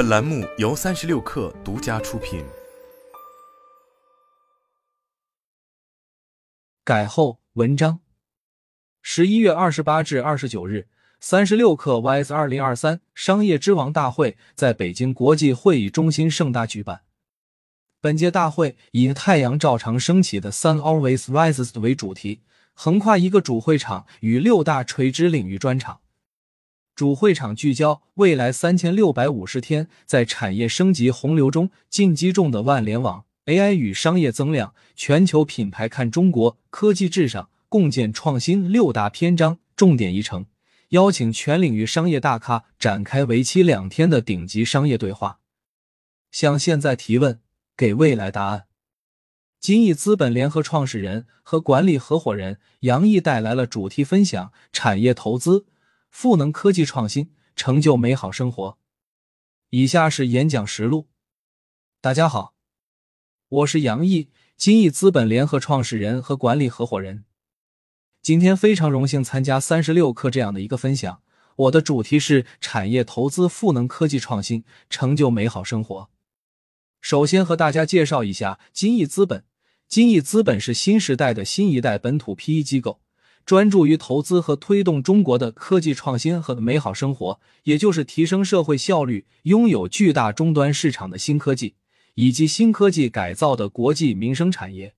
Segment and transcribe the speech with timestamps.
[0.00, 2.42] 本栏目由三十六氪独家出品。
[6.82, 8.00] 改后文章，
[9.02, 10.88] 十一月二十八至二十九日，
[11.20, 17.02] 三十六氪 YS 二零二三商业之王大会在北京国际会议中心盛大举办。
[18.00, 22.40] 本届大会以“太阳照常升起的 Sun Always Rises” 为主题，
[22.72, 26.00] 横跨一个主会场与六大垂直领域专场。
[27.00, 40.44] 主会场聚焦未来三千六百五十天，在产业升级洪流中进击中的万联网、AI 与商业增量、全球品牌看中国、科技至上、共建创新六大篇章重点议程，
[40.90, 45.38] 邀请全领域商业大咖展开为期两天的顶级商业对话，
[46.30, 47.40] 向现在提问。
[47.78, 48.64] 给未来答案。
[49.58, 55.64] 金益资本联合创始人和管理合伙人杨毅带来了主题分享：产业投资、
[56.10, 58.76] 赋能科技创新，成就美好生活。
[59.70, 61.08] 以下是演讲实录。
[62.00, 62.54] 大家好，
[63.48, 67.24] 我是杨毅，金益资本联合创始人和管理合伙人。
[68.20, 71.22] 今天非常荣幸参加三十六氪这样的一个分享。
[71.56, 76.10] 我的主题是产业投资，赋能科技创新，成就美好生活。
[77.00, 79.44] 首先和大家介绍一下金益资本。
[79.88, 83.00] 金益资本是新时代的新一代本土 PE 机构，
[83.44, 91.74] 专注于投资和推动中国的科技创新和美好生活，也就是提升社会效率、拥有巨大终端市场的新科技，
[92.14, 94.94] 以及新科技改造的国际民生产业。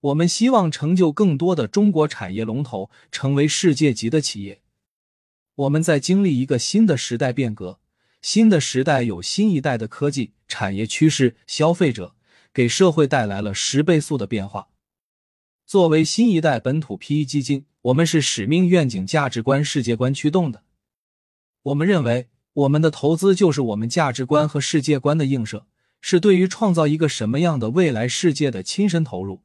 [0.00, 4.60] 我们希望成就更多的中国产业龙头，成为世界级的企业。
[5.54, 7.78] 我们在经历一个新的时代变革。
[8.20, 12.14] 新的时代有新一代的科技产业趋势，消费者
[12.52, 14.68] 给社会带来了十倍速的变化。
[15.66, 20.62] 作为新一代本土 PE 基金，我们是使命、愿景、价值观、世界观驱动的。
[21.62, 25.66] 我们认为，我们的投资就是我们价值观和世界观的映射，
[26.02, 29.40] 是对于创造一个什么样的未来世界的亲身投入。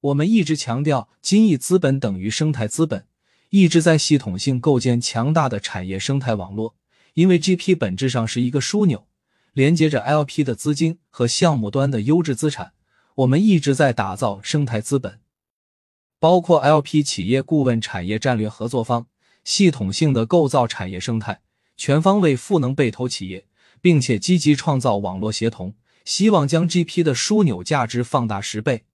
[0.00, 3.06] 我们一直强调，金益资本等于生态资本，
[3.50, 6.74] 一直在系统性构建强大的产业生态网络。
[7.12, 9.06] 因为 GP 本质上是一个枢纽，
[9.52, 12.72] 连接着 LP 的资金和项目端的优质资产。
[13.18, 15.18] 我们一直在打造生态资本，
[16.20, 19.06] 包括 LP 企业顾问、产业战略合作方，
[19.42, 21.40] 系统性的构造产业生态，
[21.76, 23.46] 全方位赋能被投企业，
[23.80, 25.74] 并且积极创造网络协同，
[26.04, 28.84] 希望将 GP 的枢纽价值放大十倍。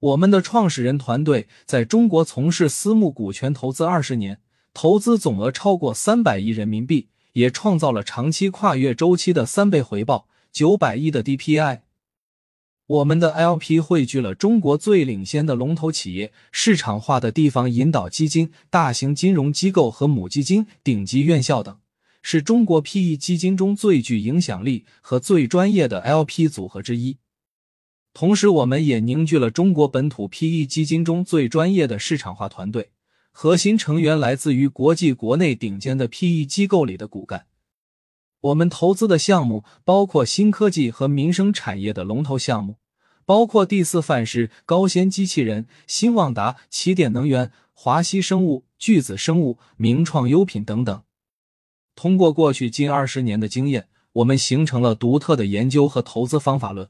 [0.00, 4.40] 我们的创始人团队在中国从事私募股权投资二十年，
[4.74, 7.10] 投资总额超过三百亿人民币。
[7.34, 11.82] 也创造了长期跨越周期的三倍回报，九百亿的 DPI。
[12.88, 21.76] 我们的 LP 汇聚了中国最领先的龙头企业、市场化的地方引导基金、大型金融机构和母基金、顶级院校等，
[22.22, 27.18] 是中国 PE 基金中最具影响力和最专业的 LP 组合之一。
[28.14, 32.92] 同时，我们也凝聚了中国本土 PE 基金中最专业的市场化团队。
[33.30, 37.47] 核心成员来自于国际、国内顶尖的 PE 机构里的骨干。
[38.40, 42.76] 我们投资的项目包括新科技和民生产业的龙头项目，
[43.24, 51.02] 包括第四范式高纤机器人、新旺达、起点能源、华西生物、巨子生物、名创优品等等。
[51.96, 56.88] 通过过去近二十年的经验，我们形成了独特的研究和投资方法论。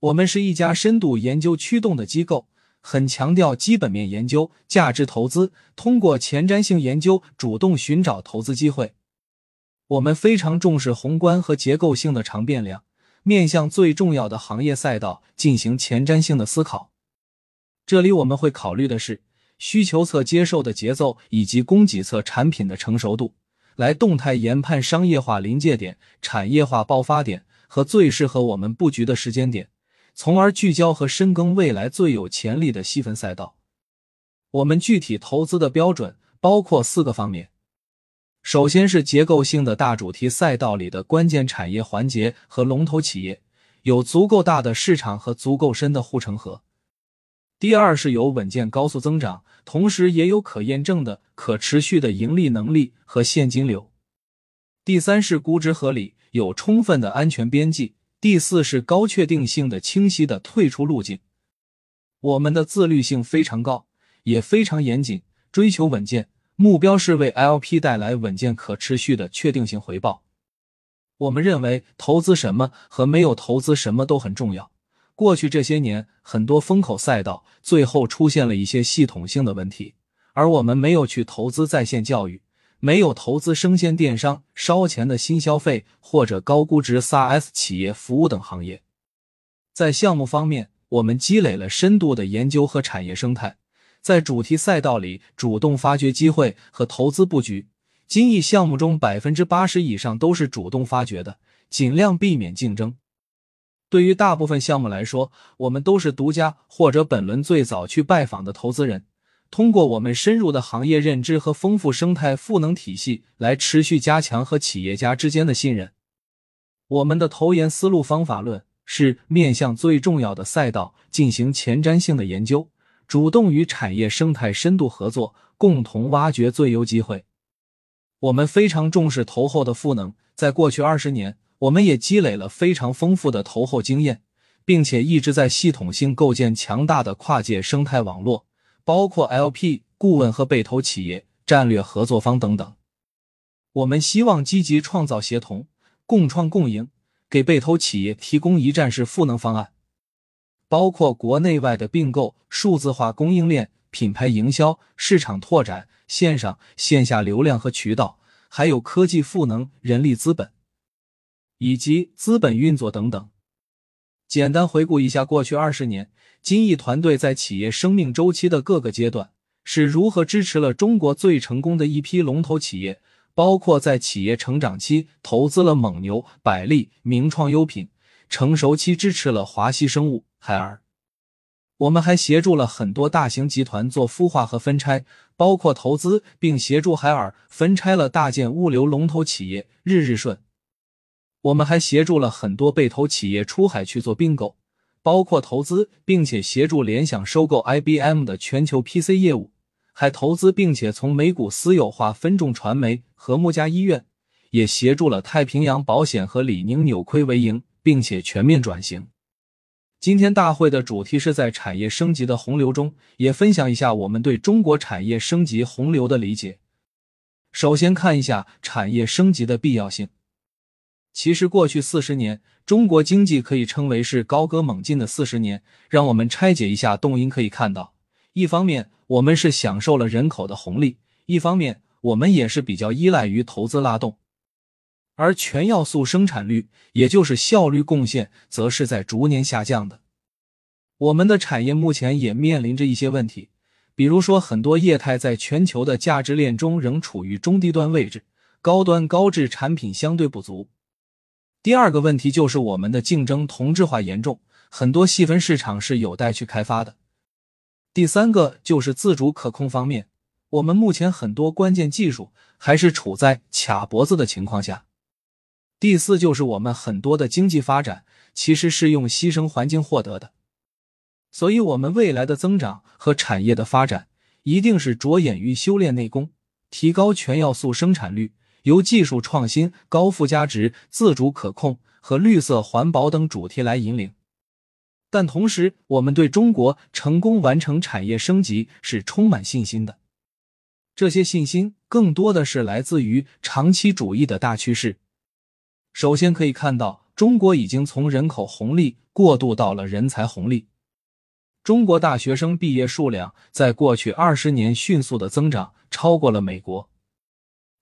[0.00, 2.48] 我们是一家深度研究驱动的机构。
[2.80, 8.94] 很强调基本面研究、价值投资，通过前瞻性研究主动寻找投资机会。
[9.88, 12.84] 我们非常重视宏观和结构性的长变量，
[13.22, 16.90] 面向最重要的行业赛道进行前瞻性的思考。
[17.86, 19.22] 这里我们会考虑的是
[19.58, 23.34] 需求侧接受的节奏以及供给侧产品的成熟度，
[23.76, 29.70] 来动态研判商业化临界点、产业化爆发点和最适合我们布局的时间点。
[30.14, 33.56] 从而聚焦和深耕未来最有潜力的细分赛道。
[34.50, 37.50] 我们具体投资的标准包括四个方面：
[38.48, 43.42] 首先是结构性的大主题赛道里的关键产业环节和龙头企业，
[43.82, 46.62] 有足够大的市场和足够深的护城河；
[47.58, 53.90] 第二是有稳健高速增长，同时也有可验证的可持续的盈利能力和现金流；
[54.82, 57.96] 第三是估值合理，有充分的安全边际。
[58.18, 61.18] 第四是高确定性的、清晰的退出路径。
[62.20, 63.86] 我们的自律性非常高，
[64.22, 65.20] 也非常严谨，
[65.52, 70.24] 追求稳健，目标是为 LP 带来稳健、可持续的确定性回报。
[71.18, 74.72] 我们认为投资什么和没有投资什么都很重要。
[75.14, 79.94] 过去这些年，很多风口赛道最后出现了一些系统性的问题，
[80.32, 82.42] 而我们没有去投资在线教育，
[82.80, 88.82] 没有投资生鲜电商、烧钱的新消费或者高估值三 S 企业服务等行业。
[89.72, 93.58] 在项目方面，我们积累了深度的研究和产业生态，
[94.00, 97.68] 在主题赛道里主动发掘机会和投资布局。
[98.06, 102.96] 金翼项目中百分之八十以上都是主动发掘的，尽量避免竞争。
[103.90, 109.04] 对于大部分项目来说，我们都是独家或者本轮最早去拜访的投资人。
[109.50, 115.92] 通过我们深入的行业认知和丰富生态赋能体系，来持续加强和企业家之间的信任。
[116.88, 122.68] 我们的投研思路方法论是面向最重要的赛道进行前瞻性的研究，
[123.08, 127.24] 主动与产业生态深度合作，共同挖掘最优机会。
[128.20, 134.22] 我们非常重视投后的赋能，在过去二十年，我们也积累了非常丰富的投后经验，
[134.64, 138.44] 并且一直在系统性构建强大的跨界生态网络。
[138.84, 142.74] 包括 LP 顾问和被投企业战略合作方等等，
[143.72, 145.66] 我们希望积极创造协同、
[146.06, 146.88] 共创共赢，
[147.28, 149.72] 给被投企业提供一站式赋能方案，
[150.68, 158.18] 包括国内外的并购、数字化供应链、品牌营销、市场拓展、线上线下流量和渠道，
[158.48, 160.50] 还有科技赋能、人力资本
[161.58, 163.28] 以及资本运作等等。
[164.28, 166.10] 简单回顾一下过去二十年。
[166.40, 169.30] 金翼团队在企业生命周期的各个阶段
[169.64, 173.00] 是如何支持了中国最成功的一批龙头企业？
[173.34, 177.88] 包括在企业成长期投资了蒙牛、百利、名创优品，
[178.28, 180.82] 成熟期支持了华西生物、海尔。
[181.78, 185.04] 我们还协助了很多大型集团做孵化和分拆，
[185.36, 190.38] 包括投资并协助海尔分拆了大件物流龙头企业日日顺。
[191.42, 194.56] 我们还协助了很多被投企业出海去做并购。
[195.00, 199.52] 包括投资并且协助联想收购 IBM 的全球 PC 业务，
[199.94, 204.04] 还投资并且从美股私有化分众传媒和睦家医院，
[204.50, 209.08] 也协助了太平洋保险和李宁扭亏为盈，并且全面转型。
[210.00, 216.58] 今天大会的主题是在产业升级的洪流中，也分享一下我们对中国产业升级洪流的理解。
[217.50, 220.08] 首先看一下产业升级的必要性。
[221.12, 225.64] 其实过去四十年，中国经济可以称为是高歌猛进的四十年。
[225.88, 227.94] 让我们拆解一下动因，可以看到，
[228.34, 234.18] 一方面我们是享受了人口的红利，一方面我们也是比较依赖于投资拉动，
[235.18, 240.00] 而全要素生产率，也就是效率贡献，则是在逐年下降的。
[240.96, 243.48] 我们的产业目前也面临着一些问题，
[243.96, 248.22] 比如说很多业态在全球的价值链中仍处于中低端位置，
[248.62, 250.68] 高端高质产品相对不足。
[251.64, 256.94] 第二个问题就是我们的竞争同质化严重，很多细分市场是有待去开发的。
[257.92, 260.06] 第三个就是自主可控方面，
[260.50, 264.84] 我们目前很多关键技术还是处在卡脖子的情况下。
[265.80, 268.04] 第四就是我们很多的经济发展
[268.34, 270.32] 其实是用牺牲环境获得的，
[271.30, 274.08] 所以我们未来的增长和产业的发展
[274.42, 276.30] 一定是着眼于修炼内功，
[276.70, 278.32] 提高全要素生产率。
[278.64, 284.12] 由技术创新、高附加值、自主可控和绿色环保等主题来引领，
[285.08, 289.98] 但同时，我们对中国成功完成产业升级是充满信心的。
[290.94, 294.96] 这些信心更多的是来自于长期主义的大趋势。
[295.98, 300.68] 首先可以看到，中国已经从人口红利过渡到了人才红利。
[301.64, 306.88] 中国大学生毕业数量在过去二十年迅速的增长，超过了美国。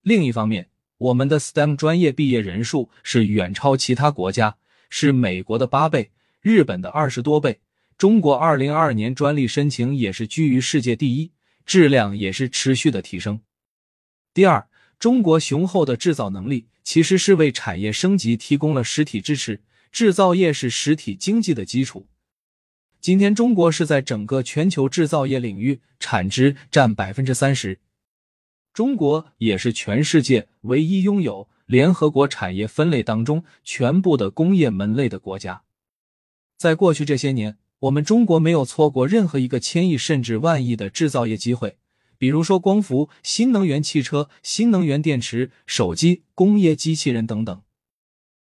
[0.00, 4.56] 另一方面，我们的 STEM 专业毕业人数是远超其他国家，
[4.88, 7.60] 是美国的八倍，日本的二十多倍。
[7.98, 11.32] 中国二零二二年专利申请也是居于世界第一，
[11.66, 13.42] 质量也是持续的提升。
[14.32, 14.66] 第二，
[14.98, 19.60] 中国雄厚的制造能力其实是为产业升级提供了实体支持，
[19.92, 22.06] 制造业是实体经济的基础。
[23.00, 27.78] 今天，中国是在整个全球制造业领域产值占百分之三十。
[28.72, 35.62] 中国也是全世界唯一拥有联合国产业分类当中全部的工业门类的国家。
[36.58, 41.78] 在过去这些年，我们中国没有错过任何一个千亿甚至万亿的制造业机会，
[42.18, 47.62] 比如说光伏、新能源汽车、新能源电池、手机、工业机器人等等。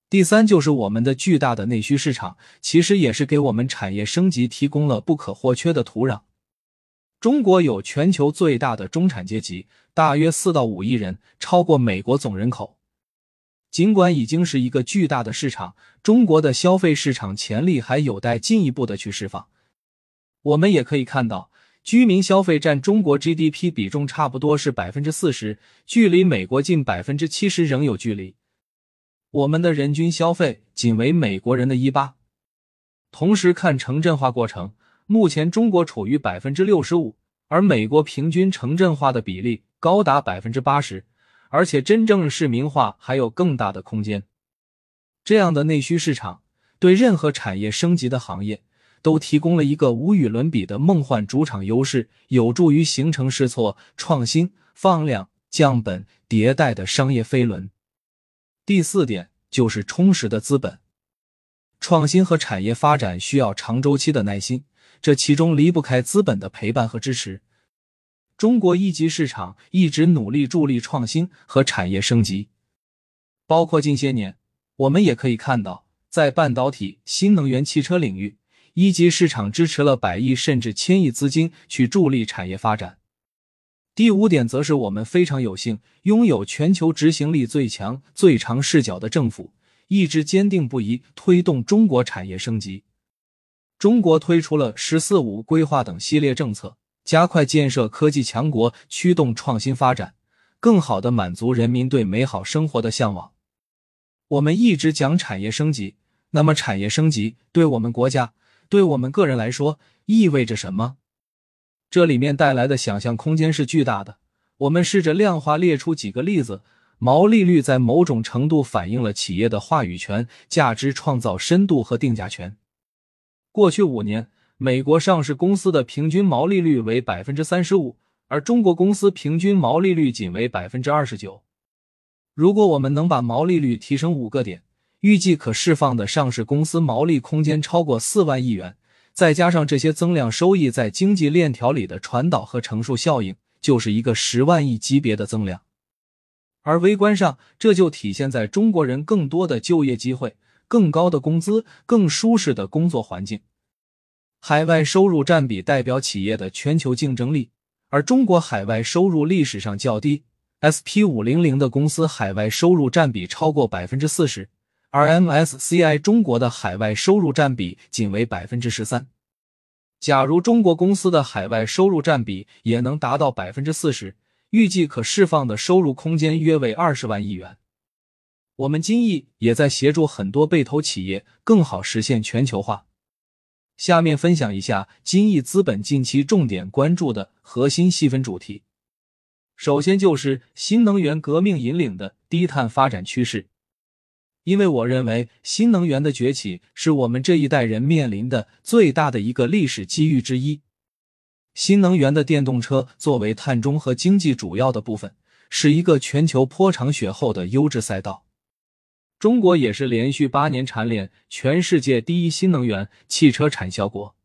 [0.09, 6.21] 第三，就是我们的巨大的内需市场，其实也是给我们产业升级提供了不可或缺的土壤。
[7.19, 12.77] 中国有全球最大的中产阶级，大约四到五亿人，超过美国总人口。
[13.69, 19.47] 尽管已经是一个巨大的市场，中国的消费市场潜力还有待进一步的去释放。
[20.41, 21.51] 我们也可以看到，
[21.87, 28.35] 居民消费占中国 GDP 比重差不多是百分之四十，距离美国近百分之七十仍有距离。
[29.31, 32.15] 我们的人均消费仅为美国人的一八。
[33.09, 34.73] 同时看城镇化过程，
[35.05, 37.15] 目前中国处于百分之六十五，
[37.47, 41.05] 而美国平均城镇化的比例高达百分之八十，
[41.47, 44.23] 而且真正市民化还有更大的空间。
[45.23, 46.41] 这样的内需市场，
[46.79, 48.61] 对任何产业升级的行业。
[49.01, 57.69] 都提供了一个无与伦比的梦幻主场优势，有助于形成试错、创新、放量、降本、迭代的商业飞轮。
[58.65, 60.79] 第四点就是充实的资本。
[61.79, 64.65] 创新和产业发展需要长周期的耐心，
[65.01, 67.41] 这其中离不开资本的陪伴和支持。
[68.35, 72.49] 中国一级市场一直努力助力创新和产业升级，
[73.45, 74.37] 包括近些年，
[74.75, 78.36] 我们也可以看到，在半导体、新能源汽车领域。
[78.77, 82.99] 一级市场支持了百亿甚至千亿资金去助力产业发展。
[83.95, 89.51] 第五点则是我们非常有幸拥有全球执行力最强、最长视角的政府，
[89.87, 92.83] 一直坚定不移推动中国产业升级。
[93.79, 100.13] 中国推出了“十四五”规划等系列政策，加快建设科技强国，驱动创新发展，
[100.59, 103.31] 更好的满足人民对美好生活的向往。
[104.27, 105.95] 我们一直讲产业升级，
[106.29, 108.33] 那么产业升级对我们国家。
[108.69, 110.97] 对我们个人来说意味着什么？
[111.89, 114.17] 这里面带来的想象空间是巨大的。
[114.57, 116.61] 我们试着量化列出几个例子。
[116.99, 122.57] 毛利率在某种程度反映了企业的话语权、价值创造深度和定价权。
[123.51, 127.97] 过去五年，美国上市公司的平均毛利率为百分之三十五，
[128.29, 131.43] 而中国公司平均毛利率仅为百分之二十九。
[132.33, 134.63] 如果我们能把毛利率提升五个点，
[135.01, 138.75] 预计可释放的上市公司毛利空间超过四万亿元，
[139.13, 145.61] 再加上这些增量收益在经济链条里的传导和乘数效应，就是一个十万亿级别的增量。
[146.63, 150.35] 而微观上，这就体现在中国人更多的就业机会、
[150.67, 153.41] 更高的工资、更舒适的工作环境。
[154.41, 157.51] 海外收入占比代表企业的全球竞争力，
[157.89, 160.23] 而中国海外收入历史上较低
[160.59, 164.49] ，SP 五零零的公司海外收入占比超过百分之四十。
[164.89, 169.07] 而 MSCI 中国的海外收入占比仅为百分之十三。
[169.99, 174.15] 假如中国公司的海外收入占比也能达到百分之四十，
[174.51, 177.57] 预计可释放的收入空间约为二十万亿元。
[178.55, 182.85] 我们金逸也在协助很多被投企业更好实现全球化。
[183.75, 188.63] 下面分享一下金逸资本近期重点关注的核心细分主题。
[189.55, 193.47] 首先就是新能源革命引领的低碳发展趋势。
[194.47, 200.61] 因为我认为新能源的崛起是我们这一代人面临的最大的一个历史机遇之一。
[201.53, 205.13] 新能源的电动车作为碳中和经济主要的部分，
[205.49, 208.23] 是一个全球颇长雪后的优质赛道。
[209.19, 214.15] 中国也是连续八年蝉联全世界第一新能源汽车产销国。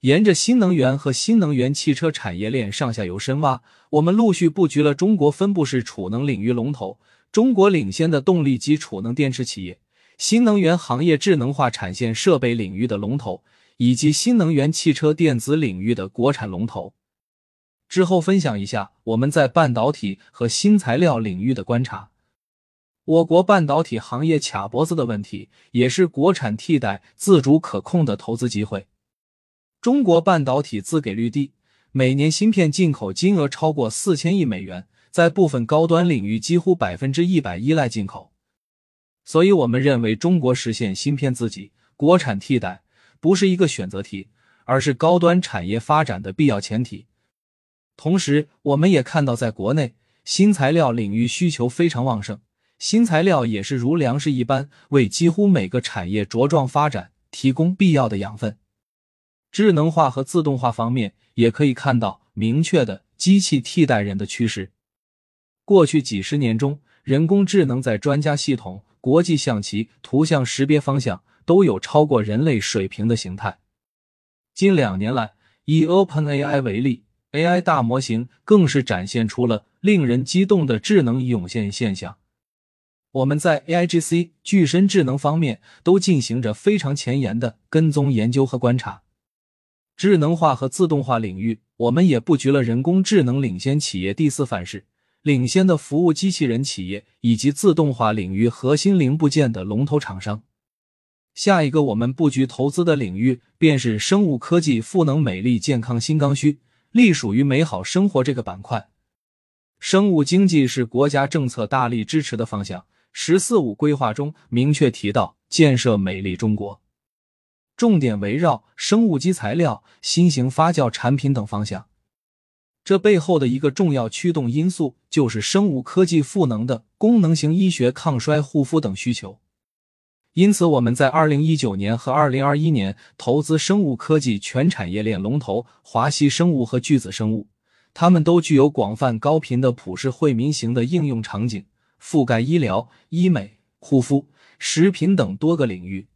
[0.00, 6.98] 沿着新能源和新能源汽车产业链上下游深挖，我们陆续布局了中国分布式储能领域龙头。
[7.36, 9.78] 中国领先的动力及储能电池企业，
[10.16, 13.44] 新能源行业智能化产线设备领域的龙头，
[13.76, 16.94] 以及新能源汽车电子领域的国产龙头。
[17.90, 22.08] 之后分享一下我们在半导体和新材料领域的观察。
[23.04, 28.86] 我国半导体行业卡脖子的问题，也是国产替代自主可控的投资机会。
[29.82, 31.52] 中国半导体自给率低，
[31.92, 34.86] 每年芯片进口金额超过四千亿美元。
[35.16, 38.34] 在部分高端领域，几乎百分之一百依赖进口，
[39.24, 42.82] 所以我们认为中国实现芯片自给、国产替代
[43.18, 44.28] 不是一个选择题，
[44.66, 47.06] 而是高端产业发展的必要前提。
[47.96, 52.42] 同时，我们也看到，在国内新材料领域需求非常旺盛，
[52.78, 58.58] 新材料也是如粮食一般，为几乎每个产业茁壮发展提供必要的养分。
[59.50, 64.72] 智能化和自动化方面，也可以看到明确的机器替代人的趋势。
[65.66, 73.58] 过去几十年中，人工智能在专家系统、国际象棋、图像识别方向都有超过人类水平的形态。
[74.54, 75.32] 近两年来，
[75.64, 82.18] 以 OpenAI 为例，AI 大模型更是展现出了令人激动的智能涌现现象。
[83.10, 89.02] 我们在 AIGC 具身智能方面都进行着非常前沿的跟踪研究和观察。
[89.96, 94.84] 智能化和自动化领域，我们也布局了人工智能领先企业第四范式。
[95.26, 100.44] 领先的服务机器人企业以及自动化领域核心零部件的龙头厂商。
[101.34, 106.60] 下一个我们布局投资的领域便是生物科技、赋能、美丽、健康、新刚需。
[106.92, 108.88] 隶属于美好生活这个板块。
[109.80, 112.86] 生物经济是国家政策大力支持的方向。
[113.12, 116.80] “十四五”规划中明确提到建设美丽中国，
[117.76, 121.88] 重点围绕生物基材料、新型发酵产品等方向。
[122.86, 129.40] 这背后的一个重要驱动因素就是生物科技赋能的功能型医学、抗衰、护肤等需求。
[130.34, 137.48] 因此，我们在二零一九年和二零二一年投资生物科技全产业链龙头华西生物和巨子生物。
[137.92, 141.64] 它们都具有广泛高频的普世惠民型的应用场景，
[142.00, 144.28] 覆盖医疗、医美、护肤、
[144.60, 146.06] 食品等多个领域。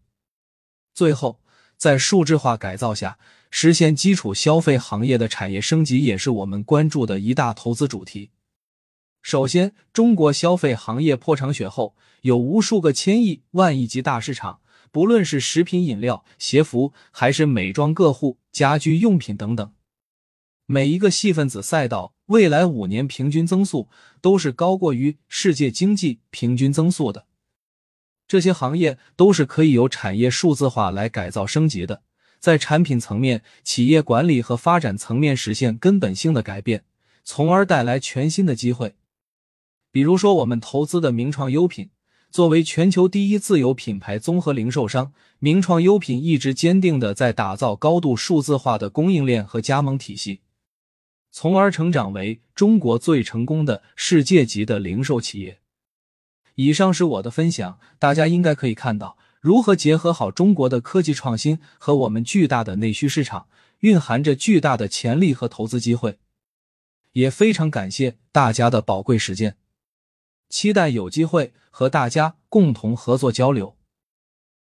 [0.95, 1.41] 最后，
[1.81, 3.17] 在数字化改造下，
[3.51, 8.29] 实现基础消费行业的产业升级，也是我们关注的一大投资主题。
[9.23, 14.61] 首先，中国消费行业破长雪后，有无数个千亿、万亿级大市场，
[14.93, 19.73] 不论是食品饮料、鞋服，还是美妆个护、家居用品等等。
[20.67, 23.89] 每一个细分子赛道，未来五年平均增速
[24.21, 27.25] 都是高过于世界经济平均增速的。
[28.31, 32.03] 这些行业都是可以由产业数字化来改造升级的，
[32.39, 36.85] 在产品层面、企业管理和发展层面实现根本性的改变，
[37.25, 38.95] 从而带来全新的机会。
[39.91, 41.91] 比如说，我们投资的名创优品，
[42.31, 50.43] 作为全球第一自有品牌综合零售商，名创优品一直坚定的在打造高度数字化的供应链和加盟体系。
[51.33, 55.60] 从而成长为中国最成功的世界级的零售企业。
[56.57, 63.47] 以上是我的分享，大家应该可以看到如何结合好中国的科技创新和我们巨大的内需市场，
[63.81, 66.19] 蕴含着巨大的潜力和投资机会。
[67.13, 69.57] 也非常感谢大家的宝贵时间，
[70.49, 73.75] 期待有机会和大家共同合作交流。